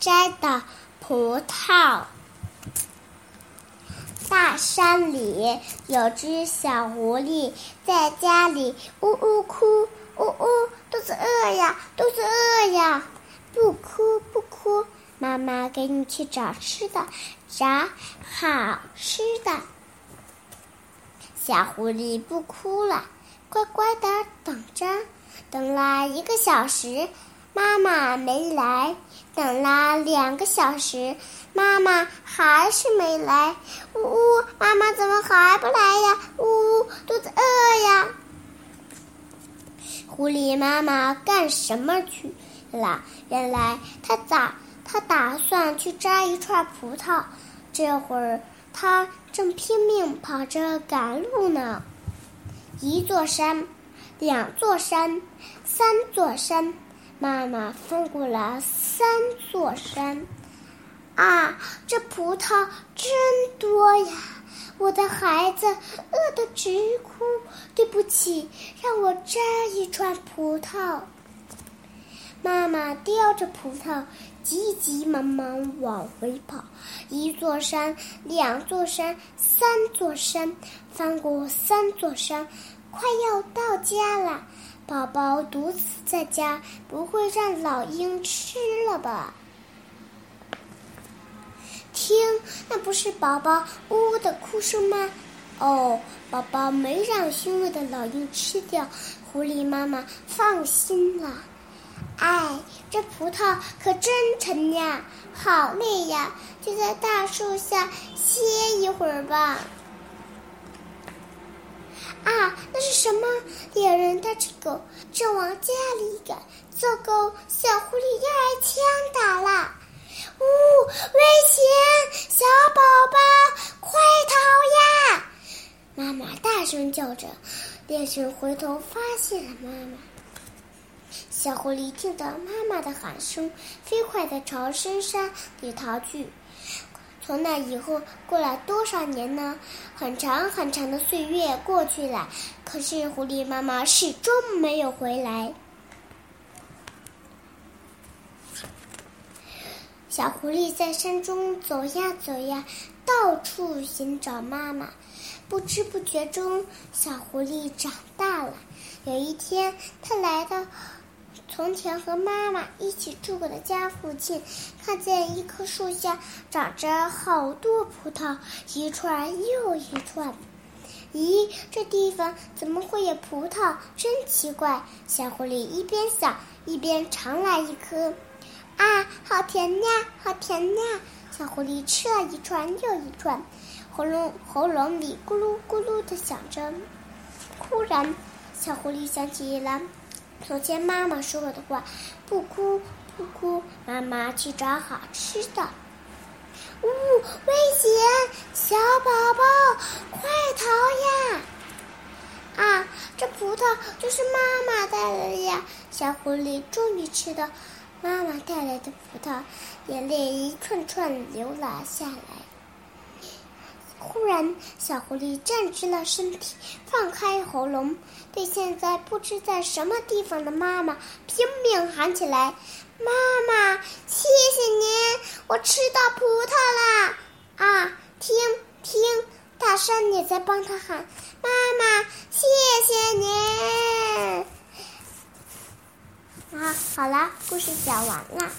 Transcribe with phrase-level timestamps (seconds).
[0.00, 0.62] 摘的
[0.98, 2.04] 葡萄。
[4.30, 7.52] 大山里有只小狐狸，
[7.84, 10.46] 在家里呜呜哭，呜呜，
[10.90, 13.02] 肚子饿呀，肚子饿呀！
[13.52, 14.86] 不哭不哭，
[15.18, 17.06] 妈妈给你去找吃的，
[17.48, 19.58] 找好吃的。
[21.42, 23.04] 小狐狸不哭了，
[23.48, 24.08] 乖乖的
[24.44, 24.86] 等着。
[25.50, 27.08] 等了一个小时，
[27.52, 28.94] 妈妈没来；
[29.34, 31.16] 等了两个小时，
[31.54, 33.54] 妈妈还是没来。
[33.94, 36.18] 呜呜，妈妈怎么还不来呀？
[36.38, 38.06] 呜呜，肚子饿呀！
[40.06, 42.34] 狐狸妈妈干什么去
[42.72, 43.02] 了？
[43.28, 47.22] 原来她打她打算去摘一串葡萄。
[47.72, 48.40] 这会儿
[48.72, 51.82] 她正拼命跑着赶路呢。
[52.80, 53.66] 一座山。
[54.18, 55.22] 两座山，
[55.64, 56.74] 三座山，
[57.22, 59.06] 妈妈翻过了三
[59.52, 60.26] 座山。
[61.16, 63.12] 啊，这葡萄真
[63.58, 64.12] 多呀！
[64.78, 67.22] 我的孩子饿得直哭。
[67.74, 68.48] 对不起，
[68.82, 69.38] 让我摘
[69.74, 71.00] 一串葡萄。
[72.42, 74.02] 妈妈叼着葡萄，
[74.42, 76.64] 急急忙忙往回跑。
[77.10, 80.56] 一座山，两座山，三座山，
[80.90, 82.48] 翻过三座山。
[82.90, 84.44] 快要到家了，
[84.90, 89.32] 宝宝独自在家，不会让老鹰吃了吧？
[91.92, 92.16] 听，
[92.68, 95.08] 那不是宝宝呜呜的哭声吗？
[95.60, 98.84] 哦，宝宝没让凶恶的老鹰吃掉，
[99.32, 101.34] 狐狸妈妈放心了。
[102.18, 102.58] 哎，
[102.90, 105.02] 这葡萄可真沉呀，
[105.32, 108.40] 好累呀，就在大树下歇
[108.80, 109.56] 一会儿吧。
[112.24, 113.26] 啊，那是什么？
[113.74, 114.80] 猎人带着狗
[115.12, 116.36] 正往家里赶，
[116.70, 117.32] 糟糕！
[117.48, 118.82] 小狐狸要挨枪
[119.14, 119.74] 打了！
[120.38, 120.44] 呜，
[120.86, 122.28] 危险！
[122.28, 123.18] 小宝宝，
[123.80, 123.90] 快
[124.28, 125.30] 逃呀！
[125.94, 127.26] 妈妈大声叫着。
[127.86, 129.98] 猎人回头发现了妈妈。
[131.30, 133.50] 小狐狸听到妈妈的喊声，
[133.84, 135.30] 飞快地朝深山
[135.60, 136.28] 里逃去。
[137.22, 139.58] 从那以后，过了多少年呢？
[139.94, 142.28] 很长很长的岁月过去了，
[142.64, 145.52] 可是狐狸妈妈始终没有回来。
[150.08, 152.64] 小狐狸在山中走呀走呀，
[153.04, 154.88] 到处寻找妈妈。
[155.48, 158.54] 不知不觉中，小狐狸长大了。
[159.04, 160.64] 有一天，它来到。
[161.48, 164.42] 从前和妈妈一起住过的家附近，
[164.84, 166.18] 看见一棵树下
[166.50, 168.36] 长着好多葡萄，
[168.74, 170.34] 一串又一串。
[171.12, 173.76] 咦，这地方怎么会有葡萄？
[173.96, 174.82] 真奇怪！
[175.06, 176.36] 小狐狸一边想
[176.66, 178.14] 一边尝来一颗，
[178.76, 179.88] 啊，好甜呀，
[180.22, 181.00] 好甜呀！
[181.36, 183.42] 小狐狸吃了一串又一串，
[183.90, 186.72] 喉咙喉咙里咕噜咕噜的响着。
[187.58, 188.14] 忽然，
[188.58, 189.80] 小狐狸想起了。
[190.46, 191.84] 从前妈妈说过的话
[192.26, 192.80] ：“不哭，
[193.16, 195.68] 不哭，妈妈去找好吃的。”
[196.82, 197.90] 呜，危险！
[198.54, 199.42] 小宝宝，
[200.10, 200.64] 快逃
[201.06, 201.40] 呀！
[202.56, 205.62] 啊，这葡萄就是妈妈带来的呀！
[205.90, 207.48] 小狐狸终于吃到
[208.02, 209.42] 妈妈带来的葡萄，
[209.86, 212.39] 眼泪一串串流了下来。
[214.00, 216.56] 忽然，小狐狸站直了身体，
[216.86, 217.96] 放开喉咙，
[218.32, 220.96] 对现在不知在什么地方的妈妈
[221.26, 222.54] 拼命喊起来
[222.98, 223.12] ：“妈
[223.46, 227.14] 妈，谢谢您，我吃到葡萄啦！”
[227.58, 228.34] 啊，听
[228.82, 229.00] 听，
[229.58, 231.06] 大山也在帮他喊
[231.42, 232.46] ：“妈妈，谢
[232.86, 234.46] 谢您！”
[236.58, 238.50] 啊，好了，故事讲完了。